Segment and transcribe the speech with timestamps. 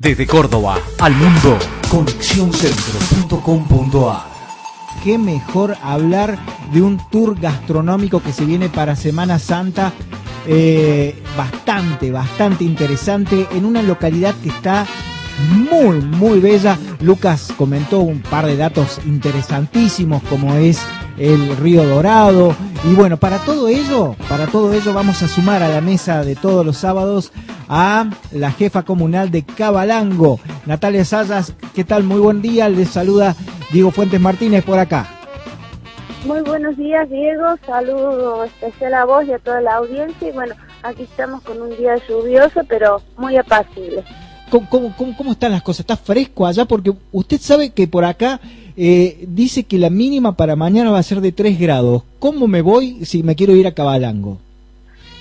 [0.00, 1.58] Desde Córdoba al mundo,
[1.90, 4.28] conexióncentro.com.ar.
[5.02, 6.38] Qué mejor hablar
[6.72, 9.92] de un tour gastronómico que se viene para Semana Santa.
[10.46, 14.86] eh, bastante, bastante interesante en una localidad que está
[15.50, 16.78] muy, muy bella.
[17.00, 20.78] Lucas comentó un par de datos interesantísimos como es
[21.18, 22.54] el río Dorado.
[22.88, 26.36] Y bueno, para todo ello, para todo ello vamos a sumar a la mesa de
[26.36, 27.32] todos los sábados
[27.68, 31.52] a la jefa comunal de Cabalango, Natalia Sayas.
[31.74, 32.04] ¿Qué tal?
[32.04, 32.68] Muy buen día.
[32.68, 33.36] Les saluda
[33.72, 35.08] Diego Fuentes Martínez por acá.
[36.26, 37.44] Muy buenos días, Diego.
[37.66, 40.28] Saludo especial a vos y a toda la audiencia.
[40.28, 44.02] Y bueno, aquí estamos con un día lluvioso, pero muy apacible.
[44.50, 45.80] ¿Cómo, cómo, cómo- cómo están las cosas?
[45.80, 46.64] ¿Está fresco allá?
[46.64, 48.40] Porque usted sabe que por acá
[48.76, 52.02] eh, dice que la mínima para mañana va a ser de 3 grados.
[52.18, 54.38] ¿Cómo me voy si me quiero ir a Cabalango?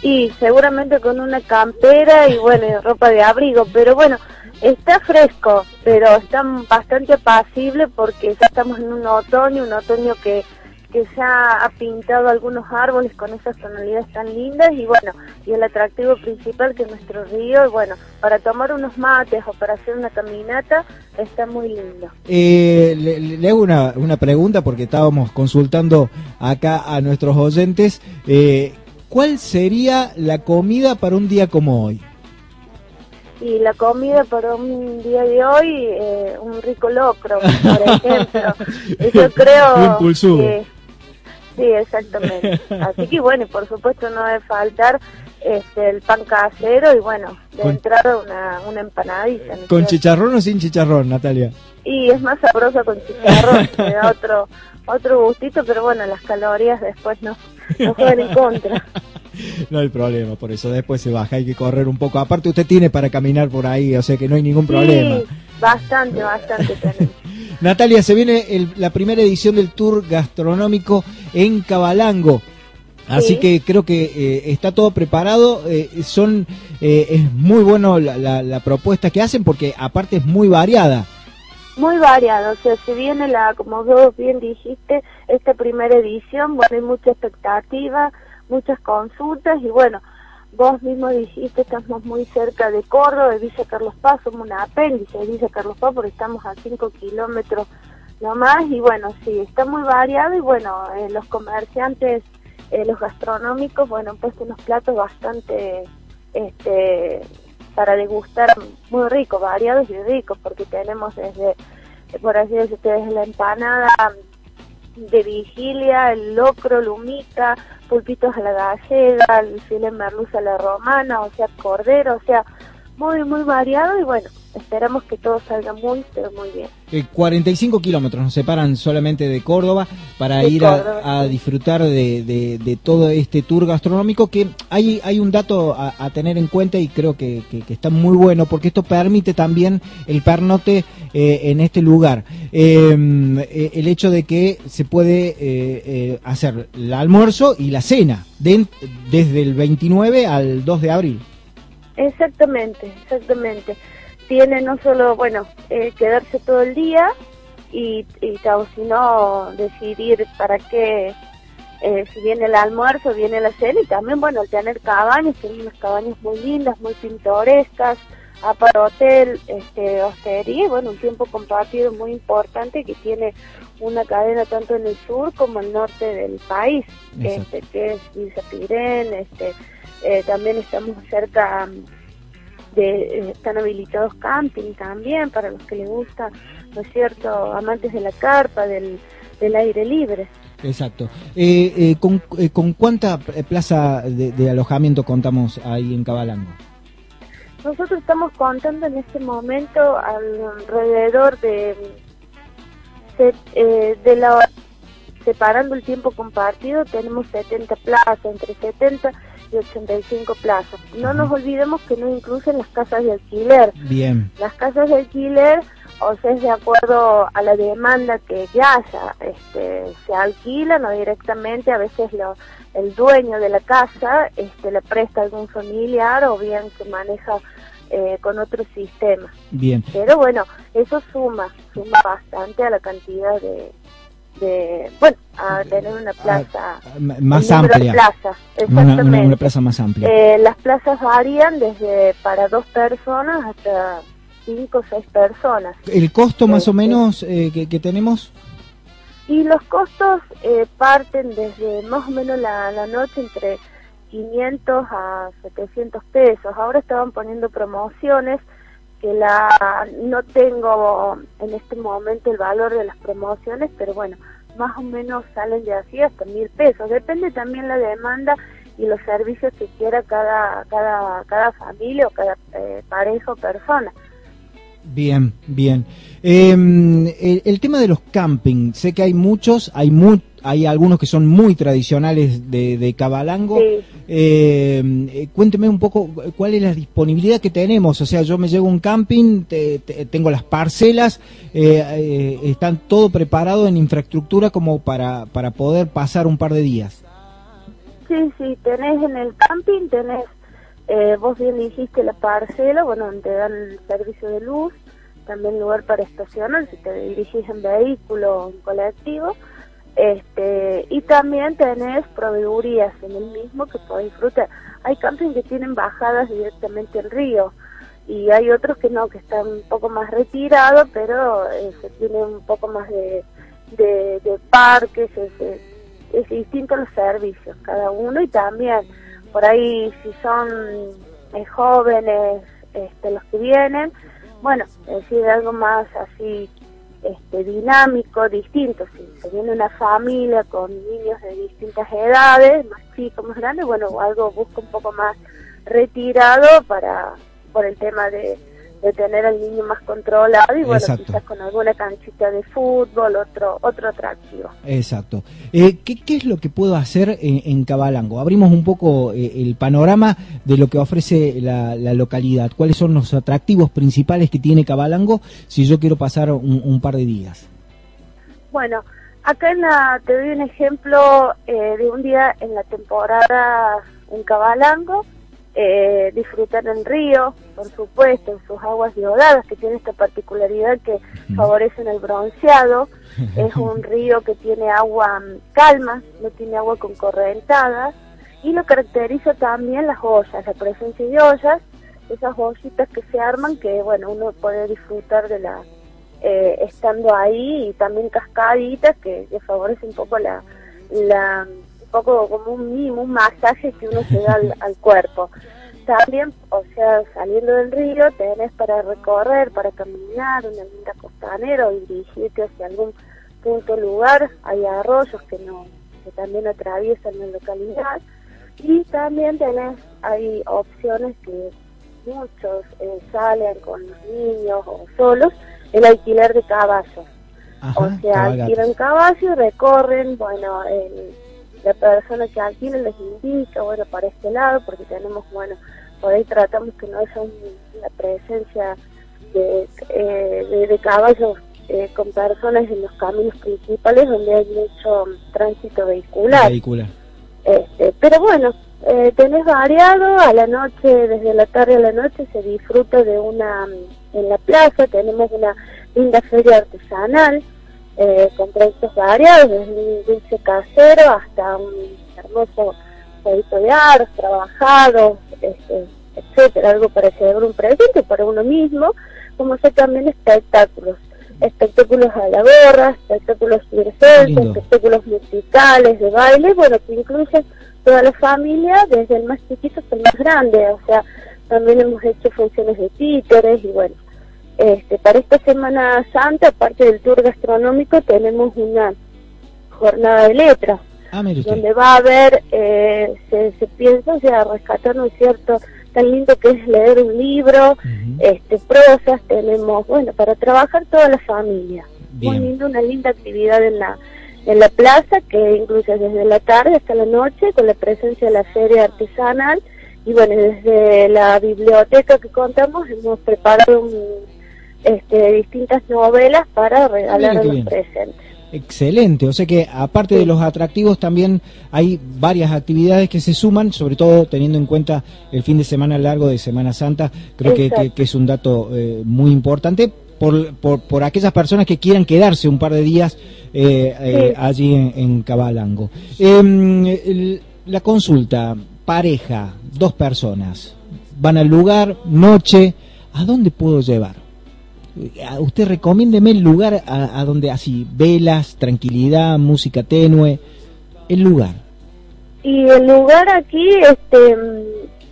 [0.01, 3.65] Y seguramente con una campera y bueno, ropa de abrigo.
[3.73, 4.17] Pero bueno,
[4.61, 10.43] está fresco, pero está bastante apacible porque ya estamos en un otoño, un otoño que
[10.89, 15.11] que ya ha pintado algunos árboles con esas tonalidades tan lindas y bueno,
[15.45, 19.51] y el atractivo principal que es nuestro río, y bueno, para tomar unos mates o
[19.51, 20.85] para hacer una caminata
[21.17, 22.07] está muy lindo.
[22.25, 28.01] Eh, le- le hago una, una pregunta porque estábamos consultando acá a nuestros oyentes.
[28.25, 28.73] Eh,
[29.09, 32.01] ¿Cuál sería la comida para un día como hoy?
[33.39, 38.41] Y la comida para un día de hoy, eh, un rico locro, por ejemplo.
[39.13, 40.65] Yo creo que...
[41.55, 42.59] Sí, exactamente.
[42.69, 44.99] Así que bueno, y por supuesto no debe faltar
[45.41, 49.47] este, el pan casero y bueno, de Con- entrada una, una empanadita.
[49.47, 49.89] ¿no es ¿Con cierto?
[49.89, 51.51] chicharrón o sin chicharrón, Natalia?
[51.83, 54.47] Y es más sabroso con chicharrón, da otro,
[54.87, 57.37] otro gustito, pero bueno, las calorías después no,
[57.79, 58.85] no juegan en contra.
[59.69, 62.17] No hay problema, por eso después se baja, hay que correr un poco.
[62.17, 65.17] Aparte usted tiene para caminar por ahí, o sea que no hay ningún problema.
[65.19, 65.25] Sí,
[65.61, 67.15] bastante, bastante tenemos.
[67.61, 71.03] Natalia, se viene el- la primera edición del tour gastronómico
[71.35, 72.41] en Cabalango.
[73.07, 73.39] Así Sí.
[73.39, 75.61] que creo que eh, está todo preparado.
[75.67, 76.47] eh, son
[76.81, 81.05] eh, es muy bueno la, la- la propuesta que hacen porque aparte es muy variada.
[81.77, 86.75] Muy variado, o sea, si viene la, como vos bien dijiste, esta primera edición, bueno,
[86.75, 88.11] hay mucha expectativa,
[88.49, 90.01] muchas consultas y bueno,
[90.53, 95.19] vos mismo dijiste, estamos muy cerca de Córdoba, de Villa Carlos Paz, somos una apéndice
[95.19, 97.67] de Villa Carlos Paz porque estamos a 5 kilómetros
[98.21, 102.23] nomás y bueno, sí, está muy variado y bueno, eh, los comerciantes,
[102.71, 105.83] eh, los gastronómicos, bueno, han puesto unos platos bastante,
[106.33, 107.21] este,
[107.77, 108.49] para degustar
[108.89, 111.55] muy ricos, variados y ricos, porque tenemos desde,
[112.23, 113.87] por así decirlo, desde la empanada
[114.95, 117.53] de vigilia, el locro, lumita,
[117.87, 122.43] pulpitos a la gallega, el filet merluza a la romana, o sea, cordero, o sea,
[122.97, 126.67] muy, muy variado y bueno, esperamos que todo salga muy, pero muy bien.
[126.91, 129.87] Eh, 45 kilómetros nos separan solamente de Córdoba
[130.17, 131.29] para De ir Córdoba, a, a sí.
[131.29, 136.09] disfrutar de, de- de todo este tour gastronómico que hay, hay un dato a, a
[136.09, 139.79] tener en cuenta y creo que, que- que está muy bueno porque esto permite también
[140.07, 140.83] el pernote
[141.13, 142.23] eh, en este lugar.
[142.51, 147.81] Eh, eh, el hecho de que se puede eh, eh, hacer el almuerzo y la
[147.81, 151.19] cena desde el 29 al 2 de abril.
[151.97, 153.75] Exactamente, exactamente.
[154.27, 157.09] Tiene no solo, bueno, eh, quedarse todo el día
[157.71, 158.39] y, y
[158.75, 161.13] sino decidir para qué,
[161.81, 165.63] eh, si viene el almuerzo, viene la cena y también, bueno, el tener cabañas, tiene
[165.63, 167.97] unas cabañas muy lindas, muy pintorescas,
[168.41, 173.33] aparte hotel, este, hostería, bueno, un tiempo compartido muy importante que tiene
[173.79, 176.85] una cadena tanto en el sur como el norte del país,
[177.19, 177.57] Exacto.
[177.57, 179.53] este, que es Villa Pirén, este,
[180.01, 185.89] eh, también estamos cerca mm, de, eh, están habilitados camping también para los que les
[185.89, 186.29] gusta,
[186.75, 188.99] ¿no es cierto?, amantes de la carpa, del,
[189.39, 190.27] del aire libre.
[190.63, 191.09] Exacto.
[191.35, 196.49] Eh, eh, ¿con, eh, con cuánta eh, plaza de, de alojamiento contamos ahí en Cabalango?
[197.63, 201.75] Nosotros estamos contando en este momento alrededor de,
[203.17, 204.49] se- eh, de la
[205.25, 209.11] separando el tiempo compartido tenemos 70 plazas, entre 70
[209.51, 210.79] y 85 plazas.
[210.97, 213.71] No nos olvidemos que no incluyen las casas de alquiler.
[213.75, 214.31] Bien.
[214.39, 215.59] Las casas de alquiler,
[215.99, 221.71] o sea, es de acuerdo a la demanda que, haya, este, se alquilan o directamente
[221.71, 222.35] a veces lo,
[222.73, 227.37] el dueño de la casa este, le presta a algún familiar o bien se maneja
[227.89, 229.31] eh, con otro sistema.
[229.51, 229.83] Bien.
[229.93, 230.43] Pero bueno,
[230.73, 233.71] eso suma, suma bastante a la cantidad de,
[234.39, 237.93] de bueno, a tener una plaza más amplia.
[237.93, 238.37] Plaza,
[238.67, 240.09] una, plaza más amplia.
[240.09, 244.01] Eh, las plazas varían desde para dos personas hasta
[244.45, 245.75] cinco o seis personas.
[245.87, 248.31] ¿El costo más o este, menos eh, que, tenemos?
[249.27, 253.59] Y los costos eh, parten desde más o menos la, la noche entre
[254.09, 256.53] 500 a 700 pesos.
[256.55, 258.39] Ahora estaban poniendo promociones
[259.01, 264.17] que la no tengo en este momento el valor de las promociones, pero bueno,
[264.57, 266.89] más o menos salen de así hasta mil pesos.
[266.89, 268.35] Depende también la demanda
[268.77, 273.91] y los servicios que quiera cada cada cada familia o cada eh, pareja o persona.
[274.93, 275.85] Bien, bien.
[276.23, 281.05] Em, el, tema de los camping, sé que hay muchos, hay mu hay algunos que
[281.05, 283.59] son muy tradicionales de, de Cabalango.
[283.59, 287.99] Em, eh, cuénteme un poco cuál es la disponibilidad que tenemos.
[288.01, 289.43] O sea, yo me llego a un camping,
[290.09, 291.19] tengo las parcelas,
[291.53, 296.61] eh, eh, están todo preparado en infraestructura como para, para poder pasar un par de
[296.61, 297.03] días.
[298.07, 300.23] Sí, sí, tenés en el camping, tenés
[300.87, 304.73] eh, vos bien dijiste la parcela, bueno, te dan el servicio de luz,
[305.25, 309.35] también lugar para estacionar si te dirigís en vehículo o en colectivo.
[309.97, 314.47] Este, y también tenés proveedurías en el mismo que podés disfrutar.
[314.83, 317.51] Hay campings que tienen bajadas directamente en río
[318.07, 322.15] y hay otros que no, que están un poco más retirados, pero eh, se tiene
[322.15, 323.23] un poco más de,
[323.71, 325.31] de, parques, es,
[326.13, 328.81] es distinto los servicios cada uno y también
[329.33, 330.47] por ahí si son
[331.33, 332.43] eh, jóvenes
[332.75, 333.91] este, los que vienen,
[334.43, 336.47] bueno, es decir, algo más así
[337.11, 338.85] este, dinámico, distinto.
[338.95, 343.99] Si se viene una familia con niños de distintas edades, más chicos, más grandes, bueno,
[343.99, 345.17] algo busca un poco más
[345.65, 347.13] retirado para
[347.51, 348.37] por el tema de
[348.81, 353.57] de tener al niño más controlado y bueno, quizás con alguna canchita de fútbol, otro
[353.61, 354.49] otro atractivo.
[354.65, 355.23] Exacto.
[355.51, 358.19] Eh, ¿qué, es lo que puedo hacer en, Cabalango?
[358.19, 360.15] Abrimos un poco eh, el panorama
[360.45, 362.51] de lo que ofrece la, localidad.
[362.55, 367.05] ¿Cuáles son los atractivos principales que tiene Cabalango si yo quiero pasar un, par de
[367.05, 367.47] días?
[368.51, 368.83] Bueno,
[369.23, 373.77] acá en la, te doy un ejemplo eh, de un día en la temporada
[374.11, 375.05] en Cabalango
[375.59, 380.99] eh, disfrutar en río, por supuesto, en sus aguas diodadas, que tiene esta particularidad que
[381.35, 382.87] favorecen el bronceado.
[383.35, 387.95] es un río que tiene agua mm, calma, no tiene agua con correntadas,
[388.43, 391.61] y lo caracteriza también las ollas, la presencia de ollas,
[392.07, 395.63] esas ollitas que se arman, que bueno, uno puede disfrutar de la
[396.21, 400.43] eh, estando ahí, y también cascaditas que, que favorecen un poco la,
[400.91, 401.47] la
[401.87, 405.29] un poco como un mimo, un masaje que uno se da al, cuerpo.
[405.85, 411.71] También, o sea, saliendo del río, tenés para recorrer, para caminar, una linda costanera o
[411.71, 412.93] dirigirte hacia algún
[413.41, 414.29] punto lugar.
[414.43, 415.65] Hay arroyos que no
[416.03, 418.01] que también atraviesan la localidad.
[418.57, 421.51] Y también tenés, hay opciones que
[422.05, 425.33] muchos eh, salen con los niños o solos,
[425.71, 427.05] el alquiler de caballos.
[427.75, 431.13] o sea, alquilan caballos y recorren, bueno, el
[431.63, 435.55] la persona que alquila les indica, bueno, para este lado, porque tenemos, bueno,
[436.01, 438.75] por ahí tratamos que no haya una presencia
[439.33, 441.37] de, eh, de, caballos
[441.69, 446.49] eh, con personas en los caminos principales donde hay mucho tránsito vehicular.
[446.49, 446.87] vehicular.
[447.43, 448.53] Este, pero bueno,
[448.85, 453.17] eh, tenés variado, a la noche, desde la tarde a la noche se disfruta de
[453.19, 453.65] una,
[454.13, 455.55] en la plaza tenemos una
[455.95, 457.41] linda feria artesanal,
[457.97, 462.75] eh, con productos variados, desde un dulce casero hasta un hermoso
[463.23, 465.85] producto de arroz, trabajado, este,
[466.15, 468.93] etcétera, algo para celebrar un presente para uno mismo,
[469.35, 470.97] como sé también espectáculos,
[471.41, 477.45] espectáculos a la gorra, espectáculos circenses, espectáculos musicales, de baile, bueno, que incluyen
[477.83, 481.03] toda la familia, desde el más chiquito hasta el más grande, o sea,
[481.47, 483.95] también hemos hecho funciones de títeres y bueno,
[484.57, 488.93] este, para esta Semana Santa, aparte del tour gastronómico, tenemos una
[489.69, 490.79] jornada de letras,
[491.11, 495.59] ah, donde va a haber, eh, se, se, piensa, o sea, rescatar, ¿no es cierto?,
[495.93, 497.75] tan lindo que es leer un libro,
[498.19, 501.85] este, prosas, tenemos, bueno, para trabajar toda la familia.
[502.21, 503.97] Muy lindo, una linda actividad en la,
[504.45, 508.33] en la plaza, que incluye desde la tarde hasta la noche, con la presencia de
[508.33, 509.61] la feria artesanal.
[510.05, 513.89] Y bueno, desde la biblioteca que contamos hemos preparado
[514.83, 518.27] este, distintas novelas para regalar a los presentes.
[518.49, 523.73] Excelente, o sea que aparte de los atractivos también hay varias actividades que se suman,
[523.73, 525.03] sobre todo teniendo en cuenta
[525.33, 529.31] el fin de semana largo de Semana Santa, creo que, es un dato eh, muy
[529.31, 533.17] importante por, por, aquellas personas que quieran quedarse un par de días
[533.53, 535.89] eh, eh, allí en, Cabalango.
[536.17, 538.55] Em, la consulta,
[538.85, 540.73] pareja, dos personas,
[541.19, 542.73] van al lugar, noche,
[543.13, 544.26] ¿a dónde puedo llevar?
[545.39, 550.39] Usted recomiéndeme el lugar a, donde así, velas, tranquilidad, música tenue,
[551.09, 551.55] el lugar.
[552.43, 554.35] Y el lugar aquí, este,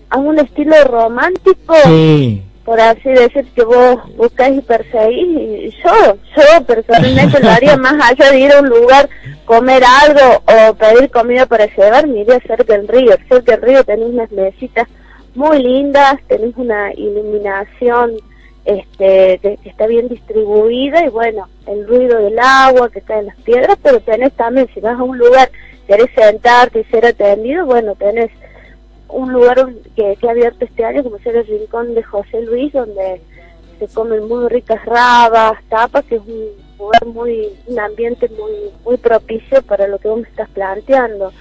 [0.10, 1.75] a un estilo romántico.
[1.84, 5.27] Sí por así decir, que vos buscas y perseguís.
[5.38, 9.08] Y yo, yo personalmente lo haría más allá de ir a un lugar,
[9.46, 13.15] comer algo o pedir comida para llevar, me iría cerca del río.
[13.30, 14.88] Cerca del río tenéis unas mesitas
[15.36, 18.13] muy lindas, tenéis una iluminación
[18.65, 23.38] este que, está bien distribuida y bueno, el ruido del agua que cae en las
[23.38, 25.50] piedras, pero tenés también, si vas a un lugar,
[25.88, 28.31] querés sentarte y ser atendido, bueno, tenés
[29.07, 32.74] un lugar que, que ha abierto este año, como ser el Rincón de José Luis,
[32.74, 33.22] donde
[33.79, 38.98] se comen muy ricas rabas, tapas, que es un lugar muy, un ambiente muy, muy
[38.98, 41.31] propicio para lo que vos me estás planteando.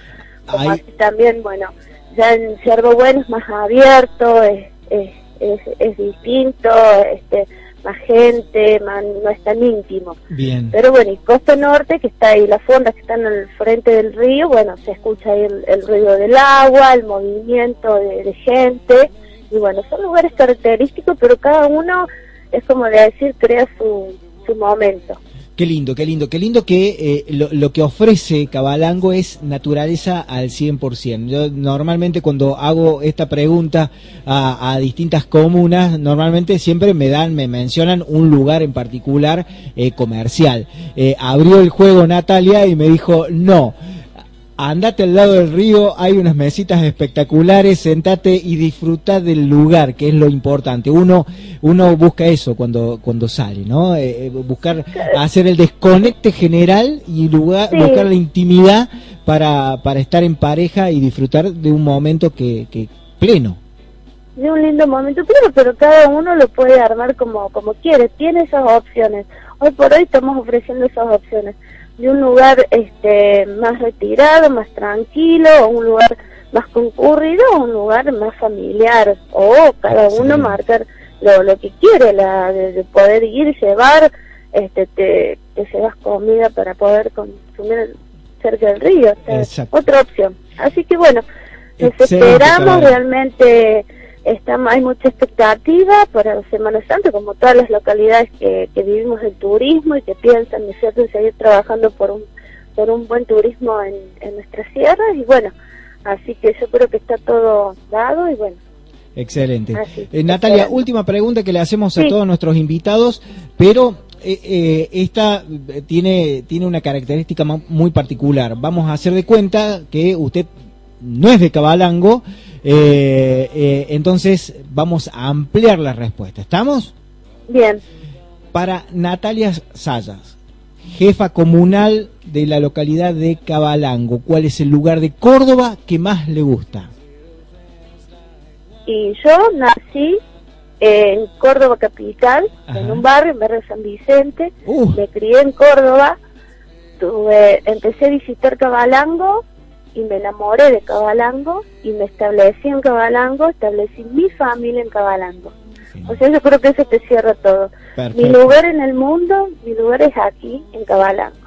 [0.97, 1.69] también, bueno,
[2.15, 6.69] ya en Ciervo Bueno es más abierto, es, es, es, es distinto,
[7.13, 7.47] este,
[7.85, 10.17] más gente, no es tan íntimo.
[10.29, 10.69] Bien.
[10.71, 14.13] Pero bueno, y Costa Norte, que está ahí, las fondas que están al frente del
[14.13, 19.11] río, bueno, se escucha ahí el, ruido del agua, el movimiento de, gente,
[19.51, 22.07] y bueno, son lugares característicos, pero cada uno
[22.51, 25.15] es como de decir, crea su, su momento.
[25.55, 30.49] Qué lindo, qué lindo, qué lindo que eh, lo, que ofrece Cabalango es naturaleza al
[30.49, 31.29] 100%.
[31.29, 33.89] Yo normalmente cuando hago esta pregunta
[34.25, 39.47] a, distintas comunas, normalmente siempre me dan, me mencionan un lugar en particular
[39.77, 40.67] eh, comercial.
[40.97, 43.75] Eh, abrió el juego Natalia y me dijo, no
[44.57, 50.09] andate al lado del río, hay unas mesitas espectaculares, sentate y disfruta del lugar, que
[50.09, 50.89] es lo importante.
[50.89, 51.25] Uno,
[51.61, 53.95] uno busca eso cuando, cuando sale, ¿no?
[53.95, 54.85] Eh, eh, buscar
[55.17, 58.89] hacer el desconecte general y lugar, buscar la intimidad
[59.25, 62.87] para, para estar en pareja y disfrutar de un momento que, que
[63.19, 63.57] pleno.
[64.35, 68.41] De un lindo momento pleno, pero cada uno lo puede armar como, como quiere, tiene
[68.43, 69.25] esas opciones.
[69.59, 71.55] Hoy por hoy estamos ofreciendo esas opciones
[71.97, 76.17] de un lugar este más retirado, más tranquilo, o un lugar
[76.51, 80.85] más concurrido, o un lugar más familiar, o cada uno marcar
[81.21, 84.11] lo, lo que quiere, la de, poder ir y llevar,
[84.51, 87.95] este te, te llevas comida para poder consumir
[88.41, 89.13] cerca del río,
[89.71, 90.35] otra opción.
[90.57, 91.21] Así que bueno,
[91.79, 93.85] nos esperamos realmente
[94.25, 99.33] está, hay mucha expectativa para la Semana Santa, como todas las localidades que, vivimos el
[99.35, 102.23] turismo y que piensan, cierto?, en seguir trabajando por un,
[102.75, 105.51] por un buen turismo en, en nuestras sierras y bueno,
[106.03, 108.57] así que yo creo que está todo dado y bueno.
[109.15, 109.73] Excelente.
[110.11, 113.21] Eh, Natalia, última pregunta que le hacemos a todos nuestros invitados,
[113.57, 115.45] pero eh, eh, esta
[115.87, 118.55] tiene, tiene una característica muy particular.
[118.57, 120.45] Vamos a hacer de cuenta que usted
[120.99, 122.23] no es de Cabalango,
[122.67, 126.41] eh, eh, entonces vamos a ampliar la respuesta.
[126.41, 126.95] ¿Estamos?
[127.47, 127.79] Bien.
[128.51, 130.35] Para Natalia Sayas,
[130.97, 136.27] jefa comunal de la localidad de Cabalango, ¿cuál es el lugar de Córdoba que más
[136.27, 136.89] le gusta?
[138.87, 140.17] Y yo nací
[140.79, 144.89] en Córdoba capital, en un barrio, en barrio San Vicente, uh.
[144.89, 146.17] me crié en Córdoba,
[146.99, 149.45] tuve, empecé a visitar Cabalango
[149.95, 155.51] y me enamoré de Cabalango y me establecí en Cabalango, establecí mi familia en Cabalango.
[156.07, 157.71] O sea, yo creo que eso te cierra todo.
[158.15, 161.37] Mi lugar en el mundo, mi lugar es aquí, en Cabalango.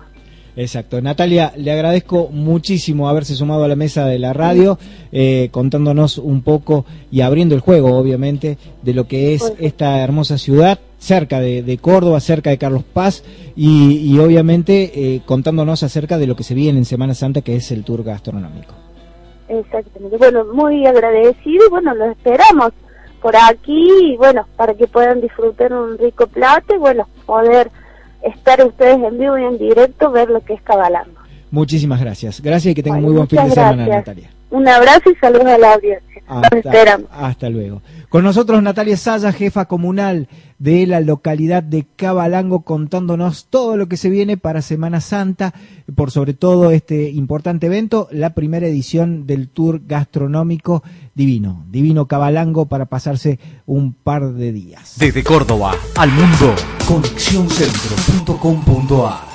[0.57, 1.01] Exacto.
[1.01, 4.79] Natalia, le agradezco muchísimo haberse sumado a la mesa de la radio,
[5.13, 10.37] eh, contándonos un poco y abriendo el juego, obviamente, de lo que es esta hermosa
[10.37, 13.25] ciudad, cerca de, Córdoba, cerca de Carlos Paz,
[13.57, 17.71] y, obviamente eh, contándonos acerca de lo que se viene en Semana Santa, que es
[17.71, 18.75] el tour gastronómico.
[19.49, 20.17] Exactamente.
[20.17, 22.73] Bueno, muy agradecido y bueno, los esperamos
[23.23, 27.71] por aquí, bueno, para que puedan disfrutar un rico plato y bueno, poder
[28.23, 31.19] estar ustedes en vivo y en directo, ver lo que es Cabalando.
[31.51, 32.41] Muchísimas gracias.
[32.41, 34.31] Gracias y que tengan muy buen fin de semana, Natalia.
[34.51, 36.08] Un abrazo y saludos a la audiencia.
[36.29, 37.83] Hasta, hasta luego.
[38.09, 43.97] Con nosotros Natalia Saya, jefa comunal de la localidad de Cabalango, contándonos todo lo que
[43.97, 45.55] se viene para Semana Santa,
[45.95, 50.83] por sobre todo este importante evento, la primera edición del Tour Gastronómico
[51.15, 51.65] Divino.
[51.71, 54.95] Divino Cabalango para pasarse un par de días.
[54.99, 56.57] Desde Córdoba al mundo,
[56.87, 59.28] conexióncentro.com.ar